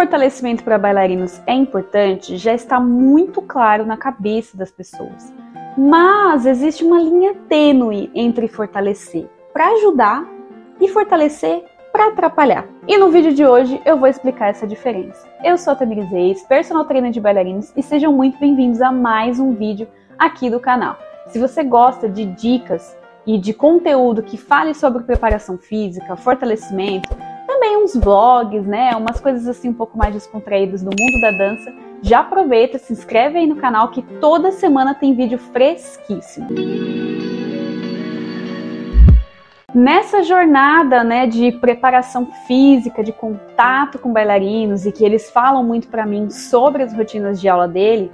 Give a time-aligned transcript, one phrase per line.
[0.00, 5.30] fortalecimento para bailarinos é importante já está muito claro na cabeça das pessoas.
[5.76, 10.26] Mas existe uma linha tênue entre fortalecer para ajudar
[10.80, 12.66] e fortalecer para atrapalhar.
[12.88, 15.28] E no vídeo de hoje eu vou explicar essa diferença.
[15.44, 19.38] Eu sou a Tamir Zeis, personal trainer de bailarinos e sejam muito bem-vindos a mais
[19.38, 19.86] um vídeo
[20.18, 20.98] aqui do canal.
[21.26, 22.96] Se você gosta de dicas
[23.26, 27.10] e de conteúdo que fale sobre preparação física, fortalecimento,
[27.82, 31.72] uns vlogs, né, umas coisas assim um pouco mais descontraídas do mundo da dança,
[32.02, 36.48] já aproveita, se inscreve aí no canal que toda semana tem vídeo fresquíssimo.
[39.72, 45.88] Nessa jornada, né, de preparação física, de contato com bailarinos e que eles falam muito
[45.88, 48.10] para mim sobre as rotinas de aula dele,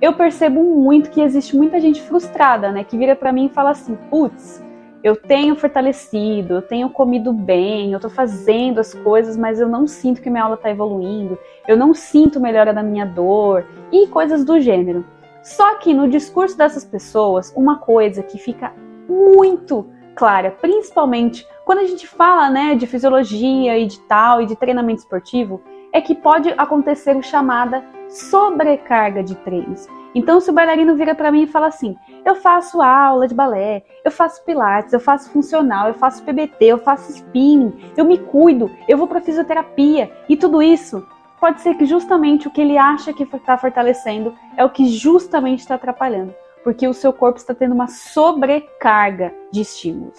[0.00, 3.70] eu percebo muito que existe muita gente frustrada, né, que vira para mim e fala
[3.70, 4.62] assim: "Putz,
[5.02, 9.86] eu tenho fortalecido, eu tenho comido bem, eu estou fazendo as coisas, mas eu não
[9.86, 14.44] sinto que minha aula está evoluindo, eu não sinto melhora da minha dor e coisas
[14.44, 15.04] do gênero.
[15.42, 18.74] Só que no discurso dessas pessoas, uma coisa que fica
[19.08, 24.56] muito clara, principalmente quando a gente fala né, de fisiologia e de tal e de
[24.56, 29.86] treinamento esportivo, é que pode acontecer o chamada sobrecarga de treinos.
[30.14, 33.84] Então, se o bailarino vira para mim e fala assim: eu faço aula de balé,
[34.04, 38.70] eu faço pilates, eu faço funcional, eu faço PBT, eu faço spinning, eu me cuido,
[38.88, 41.06] eu vou para fisioterapia e tudo isso,
[41.40, 45.60] pode ser que justamente o que ele acha que está fortalecendo é o que justamente
[45.60, 50.18] está atrapalhando, porque o seu corpo está tendo uma sobrecarga de estímulos.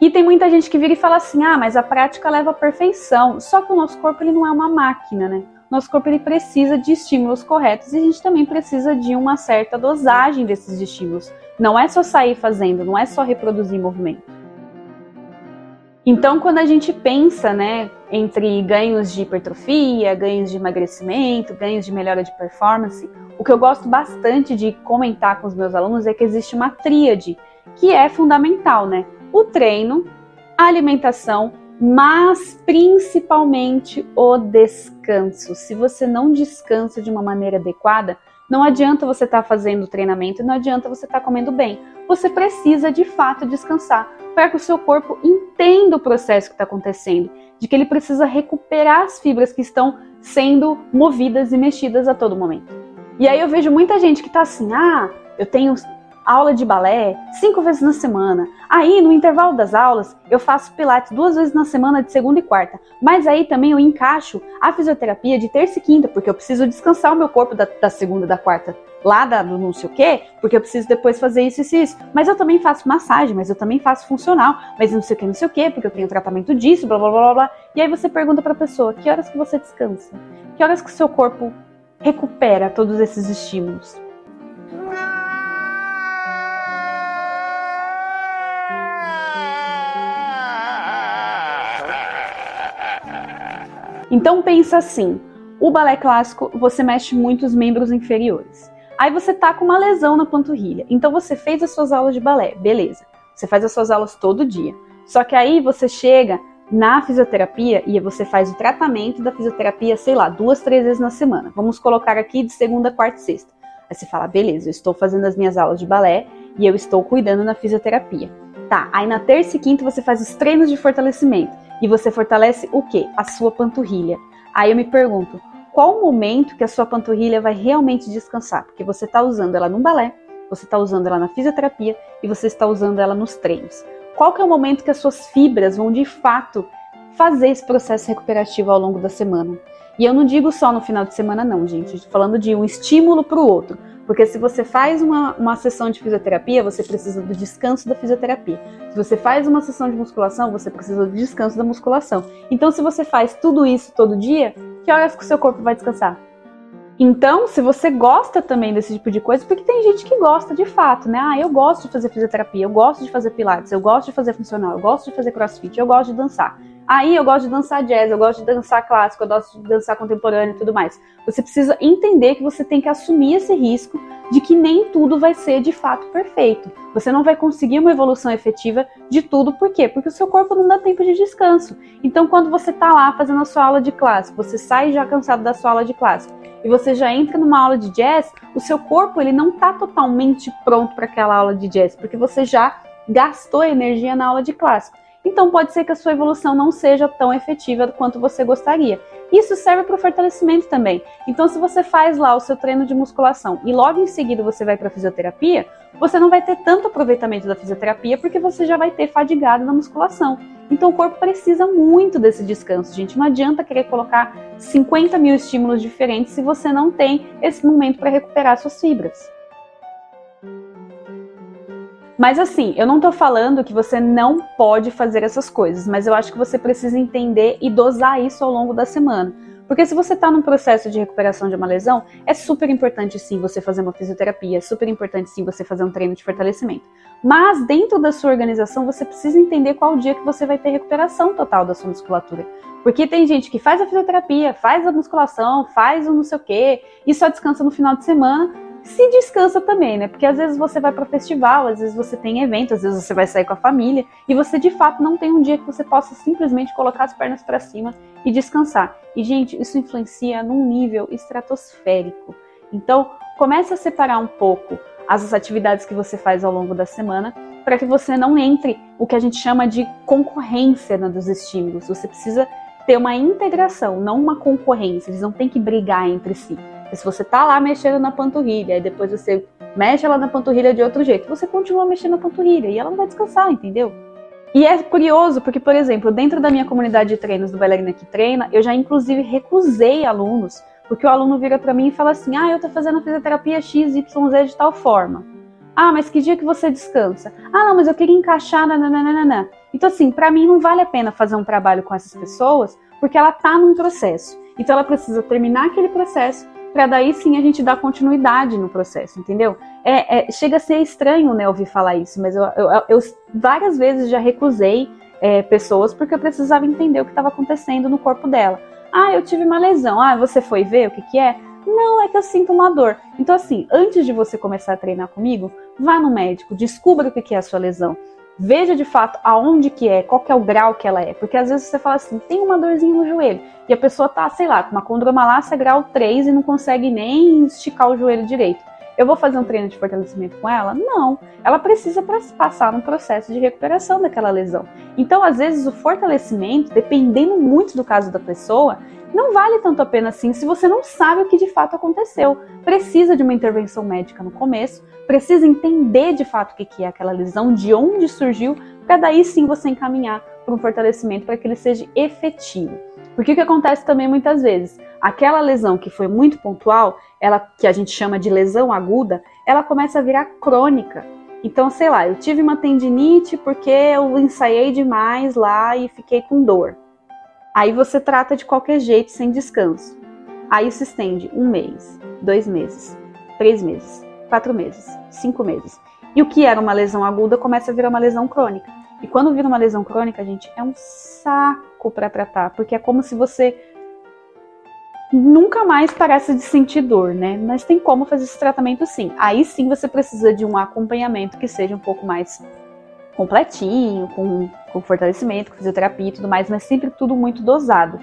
[0.00, 2.54] E tem muita gente que vira e fala assim: ah, mas a prática leva à
[2.54, 3.40] perfeição.
[3.40, 5.42] Só que o nosso corpo ele não é uma máquina, né?
[5.70, 9.76] Nosso corpo ele precisa de estímulos corretos e a gente também precisa de uma certa
[9.76, 11.32] dosagem desses estímulos.
[11.58, 14.22] Não é só sair fazendo, não é só reproduzir movimento.
[16.06, 21.92] Então, quando a gente pensa, né, entre ganhos de hipertrofia, ganhos de emagrecimento, ganhos de
[21.92, 26.14] melhora de performance, o que eu gosto bastante de comentar com os meus alunos é
[26.14, 27.36] que existe uma tríade
[27.76, 29.04] que é fundamental, né?
[29.30, 30.06] O treino,
[30.56, 35.54] a alimentação mas principalmente o descanso.
[35.54, 38.18] Se você não descansa de uma maneira adequada,
[38.50, 41.78] não adianta você estar tá fazendo treinamento, não adianta você estar tá comendo bem.
[42.08, 46.64] Você precisa de fato descansar para que o seu corpo entenda o processo que está
[46.64, 52.14] acontecendo, de que ele precisa recuperar as fibras que estão sendo movidas e mexidas a
[52.14, 52.72] todo momento.
[53.18, 55.74] E aí eu vejo muita gente que está assim, ah, eu tenho
[56.28, 58.46] aula de balé cinco vezes na semana.
[58.68, 62.42] Aí, no intervalo das aulas, eu faço pilates duas vezes na semana, de segunda e
[62.42, 62.78] quarta.
[63.00, 67.14] Mas aí também eu encaixo a fisioterapia de terça e quinta, porque eu preciso descansar
[67.14, 69.92] o meu corpo da, da segunda e da quarta lá da, do não sei o
[69.92, 71.96] quê, porque eu preciso depois fazer isso, e isso.
[72.12, 75.26] Mas eu também faço massagem, mas eu também faço funcional, mas não sei o que,
[75.26, 77.50] não sei o quê, porque eu tenho tratamento disso, blá blá blá blá.
[77.74, 80.10] E aí você pergunta pra pessoa, que horas que você descansa?
[80.56, 81.52] Que horas que o seu corpo
[82.00, 84.07] recupera todos esses estímulos?
[94.10, 95.20] Então pensa assim,
[95.60, 98.70] o balé clássico você mexe muito os membros inferiores.
[98.98, 100.86] Aí você tá com uma lesão na panturrilha.
[100.88, 103.04] Então você fez as suas aulas de balé, beleza?
[103.34, 104.74] Você faz as suas aulas todo dia.
[105.06, 110.14] Só que aí você chega na fisioterapia e você faz o tratamento da fisioterapia, sei
[110.14, 111.52] lá, duas, três vezes na semana.
[111.54, 113.52] Vamos colocar aqui de segunda, quarta e sexta.
[113.88, 116.26] Aí você fala, beleza, eu estou fazendo as minhas aulas de balé
[116.58, 118.30] e eu estou cuidando na fisioterapia.
[118.68, 122.68] Tá, aí na terça e quinta você faz os treinos de fortalecimento e você fortalece
[122.72, 123.08] o que?
[123.16, 124.18] A sua panturrilha.
[124.54, 125.40] Aí eu me pergunto,
[125.72, 128.64] qual o momento que a sua panturrilha vai realmente descansar?
[128.64, 130.14] Porque você está usando ela no balé,
[130.50, 133.84] você está usando ela na fisioterapia e você está usando ela nos treinos.
[134.16, 136.66] Qual que é o momento que as suas fibras vão de fato
[137.12, 139.56] fazer esse processo recuperativo ao longo da semana?
[139.98, 141.98] E eu não digo só no final de semana, não, gente.
[142.08, 143.78] Falando de um estímulo para o outro.
[144.08, 148.58] Porque se você faz uma, uma sessão de fisioterapia, você precisa do descanso da fisioterapia.
[148.88, 152.24] Se você faz uma sessão de musculação, você precisa do descanso da musculação.
[152.50, 155.74] Então, se você faz tudo isso todo dia, que horas que o seu corpo vai
[155.74, 156.18] descansar?
[156.98, 160.64] Então, se você gosta também desse tipo de coisa, porque tem gente que gosta de
[160.64, 161.18] fato, né?
[161.22, 164.32] Ah, eu gosto de fazer fisioterapia, eu gosto de fazer pilates, eu gosto de fazer
[164.32, 166.58] funcional, eu gosto de fazer crossfit, eu gosto de dançar.
[166.88, 169.94] Aí eu gosto de dançar jazz, eu gosto de dançar clássico, eu gosto de dançar
[169.94, 170.98] contemporâneo e tudo mais.
[171.26, 174.00] Você precisa entender que você tem que assumir esse risco
[174.32, 176.72] de que nem tudo vai ser de fato perfeito.
[176.94, 179.86] Você não vai conseguir uma evolução efetiva de tudo, por quê?
[179.86, 181.76] Porque o seu corpo não dá tempo de descanso.
[182.02, 185.42] Então, quando você está lá fazendo a sua aula de clássico, você sai já cansado
[185.42, 188.78] da sua aula de clássico e você já entra numa aula de jazz, o seu
[188.78, 193.62] corpo ele não está totalmente pronto para aquela aula de jazz, porque você já gastou
[193.62, 194.96] energia na aula de clássico.
[195.28, 198.98] Então pode ser que a sua evolução não seja tão efetiva quanto você gostaria.
[199.30, 201.02] Isso serve para o fortalecimento também.
[201.28, 204.64] Então, se você faz lá o seu treino de musculação e logo em seguida você
[204.64, 205.66] vai para fisioterapia,
[206.00, 209.72] você não vai ter tanto aproveitamento da fisioterapia porque você já vai ter fadigado na
[209.74, 210.38] musculação.
[210.70, 213.18] Então, o corpo precisa muito desse descanso, gente.
[213.18, 218.08] Não adianta querer colocar 50 mil estímulos diferentes se você não tem esse momento para
[218.08, 219.37] recuperar suas fibras.
[222.18, 226.12] Mas assim, eu não tô falando que você não pode fazer essas coisas, mas eu
[226.12, 229.32] acho que você precisa entender e dosar isso ao longo da semana.
[229.68, 233.38] Porque se você está num processo de recuperação de uma lesão, é super importante sim
[233.38, 236.88] você fazer uma fisioterapia, é super importante sim você fazer um treino de fortalecimento.
[237.22, 241.34] Mas dentro da sua organização, você precisa entender qual dia que você vai ter recuperação
[241.34, 242.46] total da sua musculatura.
[242.82, 246.40] Porque tem gente que faz a fisioterapia, faz a musculação, faz o não sei o
[246.40, 250.08] quê, e só descansa no final de semana, se descansa também, né?
[250.08, 253.14] Porque às vezes você vai para festival, às vezes você tem evento, às vezes você
[253.14, 255.84] vai sair com a família e você de fato não tem um dia que você
[255.84, 257.94] possa simplesmente colocar as pernas para cima
[258.24, 258.96] e descansar.
[259.14, 262.34] E gente, isso influencia num nível estratosférico.
[262.72, 267.34] Então, comece a separar um pouco as atividades que você faz ao longo da semana
[267.64, 271.88] para que você não entre o que a gente chama de concorrência né, dos estímulos.
[271.88, 272.48] Você precisa
[272.86, 275.10] ter uma integração, não uma concorrência.
[275.10, 276.58] Eles não têm que brigar entre si.
[276.92, 279.44] Se você tá lá mexendo na panturrilha e depois você
[279.76, 282.96] mexe ela na panturrilha de outro jeito, você continua mexendo na panturrilha e ela não
[282.96, 283.92] vai descansar, entendeu?
[284.54, 288.06] E é curioso porque, por exemplo, dentro da minha comunidade de treinos do Bailarina que
[288.06, 292.34] Treina, eu já inclusive recusei alunos, porque o aluno vira para mim e fala assim:
[292.34, 294.04] "Ah, eu tô fazendo fisioterapia XYZ
[294.46, 295.24] de tal forma".
[295.76, 297.32] Ah, mas que dia que você descansa?
[297.52, 299.48] Ah, não, mas eu queria encaixar nananana.
[299.72, 303.18] Então assim, para mim não vale a pena fazer um trabalho com essas pessoas, porque
[303.18, 304.36] ela tá num processo.
[304.58, 309.18] Então ela precisa terminar aquele processo para daí sim a gente dar continuidade no processo,
[309.18, 309.56] entendeu?
[309.84, 312.98] É, é, chega a ser estranho, né, ouvir falar isso, mas eu, eu, eu
[313.34, 314.88] várias vezes já recusei
[315.20, 318.60] é, pessoas porque eu precisava entender o que estava acontecendo no corpo dela.
[318.92, 320.00] Ah, eu tive uma lesão.
[320.00, 321.36] Ah, você foi ver o que, que é?
[321.66, 322.96] Não, é que eu sinto uma dor.
[323.18, 327.20] Então, assim, antes de você começar a treinar comigo, vá no médico, descubra o que,
[327.20, 327.96] que é a sua lesão
[328.38, 331.12] veja de fato aonde que é, qual que é o grau que ela é.
[331.12, 334.28] Porque às vezes você fala assim, tem uma dorzinha no joelho, e a pessoa tá,
[334.30, 338.62] sei lá, com uma condromalácia grau 3 e não consegue nem esticar o joelho direito.
[338.96, 340.74] Eu vou fazer um treino de fortalecimento com ela?
[340.74, 341.20] Não.
[341.44, 342.02] Ela precisa
[342.36, 344.64] passar num processo de recuperação daquela lesão.
[344.96, 348.78] Então, às vezes, o fortalecimento, dependendo muito do caso da pessoa,
[349.14, 352.36] não vale tanto a pena assim se você não sabe o que de fato aconteceu.
[352.64, 357.12] Precisa de uma intervenção médica no começo, precisa entender de fato o que é aquela
[357.12, 358.56] lesão, de onde surgiu,
[358.86, 362.78] para daí sim você encaminhar para um fortalecimento para que ele seja efetivo.
[363.14, 367.66] Porque o que acontece também muitas vezes, aquela lesão que foi muito pontual, ela que
[367.66, 371.04] a gente chama de lesão aguda, ela começa a virar crônica.
[371.42, 376.44] Então, sei lá, eu tive uma tendinite porque eu ensaiei demais lá e fiquei com
[376.44, 376.76] dor.
[377.58, 379.98] Aí você trata de qualquer jeito, sem descanso.
[380.48, 382.96] Aí se estende um mês, dois meses,
[383.36, 385.76] três meses, quatro meses, cinco meses.
[386.14, 388.70] E o que era uma lesão aguda começa a virar uma lesão crônica.
[389.02, 393.02] E quando vira uma lesão crônica, gente, é um saco para tratar, porque é como
[393.02, 393.60] se você
[395.12, 397.36] nunca mais parece de sentir dor, né?
[397.38, 399.10] Mas tem como fazer esse tratamento sim.
[399.18, 402.40] Aí sim você precisa de um acompanhamento que seja um pouco mais
[403.18, 407.98] completinho, com, com fortalecimento, com fisioterapia e tudo mais, mas sempre tudo muito dosado.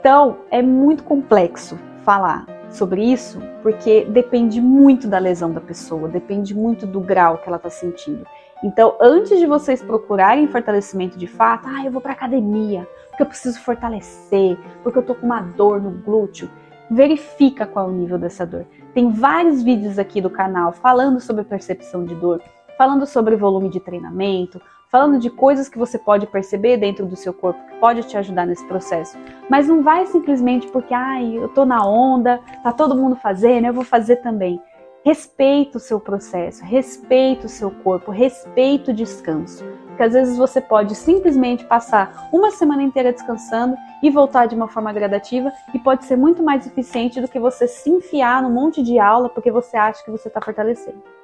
[0.00, 6.54] Então, é muito complexo falar sobre isso, porque depende muito da lesão da pessoa, depende
[6.54, 8.26] muito do grau que ela está sentindo.
[8.64, 13.26] Então, antes de vocês procurarem fortalecimento de fato, ah, eu vou para academia, porque eu
[13.26, 16.48] preciso fortalecer, porque eu tô com uma dor no glúteo,
[16.90, 18.64] verifica qual é o nível dessa dor.
[18.94, 22.40] Tem vários vídeos aqui do canal falando sobre percepção de dor
[22.82, 24.60] falando sobre volume de treinamento,
[24.90, 28.44] falando de coisas que você pode perceber dentro do seu corpo que pode te ajudar
[28.44, 29.16] nesse processo.
[29.48, 33.72] Mas não vai simplesmente porque, ai, eu tô na onda, tá todo mundo fazendo, eu
[33.72, 34.60] vou fazer também.
[35.04, 39.64] Respeita o seu processo, respeita o seu corpo, respeita o descanso.
[39.86, 44.66] Porque às vezes você pode simplesmente passar uma semana inteira descansando e voltar de uma
[44.66, 48.82] forma gradativa e pode ser muito mais eficiente do que você se enfiar num monte
[48.82, 51.21] de aula porque você acha que você está fortalecendo.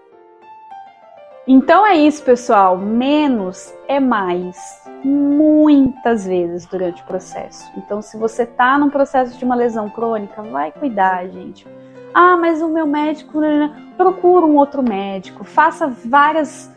[1.50, 2.76] Então é isso, pessoal.
[2.76, 4.58] Menos é mais,
[5.02, 7.72] muitas vezes durante o processo.
[7.74, 11.66] Então, se você tá num processo de uma lesão crônica, vai cuidar, gente.
[12.12, 13.40] Ah, mas o meu médico.
[13.40, 13.84] Né, né, né.
[13.96, 15.42] Procura um outro médico.
[15.42, 16.70] Faça várias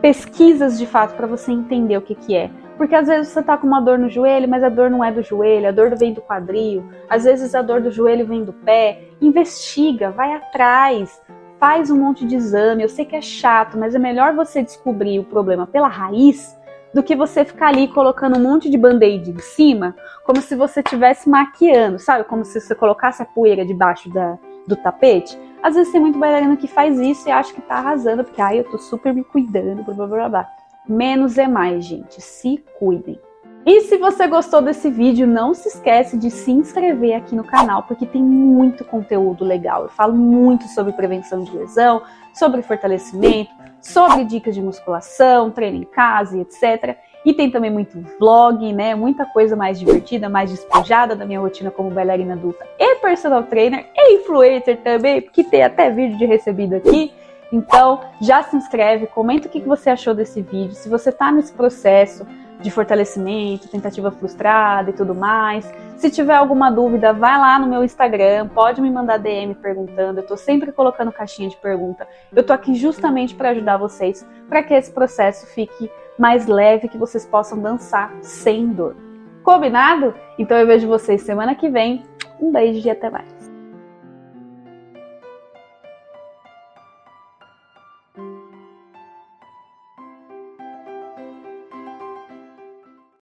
[0.00, 2.52] pesquisas de fato para você entender o que, que é.
[2.76, 5.10] Porque às vezes você tá com uma dor no joelho, mas a dor não é
[5.10, 6.84] do joelho, a dor vem do quadril.
[7.08, 9.08] Às vezes a dor do joelho vem do pé.
[9.20, 11.20] Investiga, vai atrás
[11.64, 12.82] faz um monte de exame.
[12.82, 16.54] Eu sei que é chato, mas é melhor você descobrir o problema pela raiz
[16.92, 20.80] do que você ficar ali colocando um monte de band-aid em cima, como se você
[20.80, 22.24] estivesse maquiando, sabe?
[22.24, 25.38] Como se você colocasse a poeira debaixo da, do tapete.
[25.62, 28.58] Às vezes tem muito bailarino que faz isso e acha que tá arrasando, porque ai,
[28.58, 30.48] eu tô super me cuidando, blá blá blá blá.
[30.86, 32.20] Menos é mais, gente.
[32.20, 33.18] Se cuidem.
[33.66, 37.82] E se você gostou desse vídeo, não se esquece de se inscrever aqui no canal,
[37.84, 39.84] porque tem muito conteúdo legal.
[39.84, 42.02] Eu falo muito sobre prevenção de lesão,
[42.34, 46.98] sobre fortalecimento, sobre dicas de musculação, treino em casa, etc.
[47.24, 48.94] E tem também muito vlog, né?
[48.94, 53.86] Muita coisa mais divertida, mais despojada da minha rotina como bailarina adulta e personal trainer
[53.96, 57.14] e influencer também, porque tem até vídeo de recebido aqui.
[57.50, 61.52] Então, já se inscreve, comenta o que você achou desse vídeo, se você está nesse
[61.52, 62.26] processo
[62.60, 65.70] de fortalecimento, tentativa frustrada e tudo mais.
[65.96, 70.20] Se tiver alguma dúvida, vai lá no meu Instagram, pode me mandar DM perguntando.
[70.20, 72.06] Eu tô sempre colocando caixinha de pergunta.
[72.34, 76.98] Eu tô aqui justamente para ajudar vocês, para que esse processo fique mais leve, que
[76.98, 78.96] vocês possam dançar sem dor.
[79.42, 80.14] Combinado?
[80.38, 82.02] Então eu vejo vocês semana que vem.
[82.40, 83.33] Um beijo e até mais.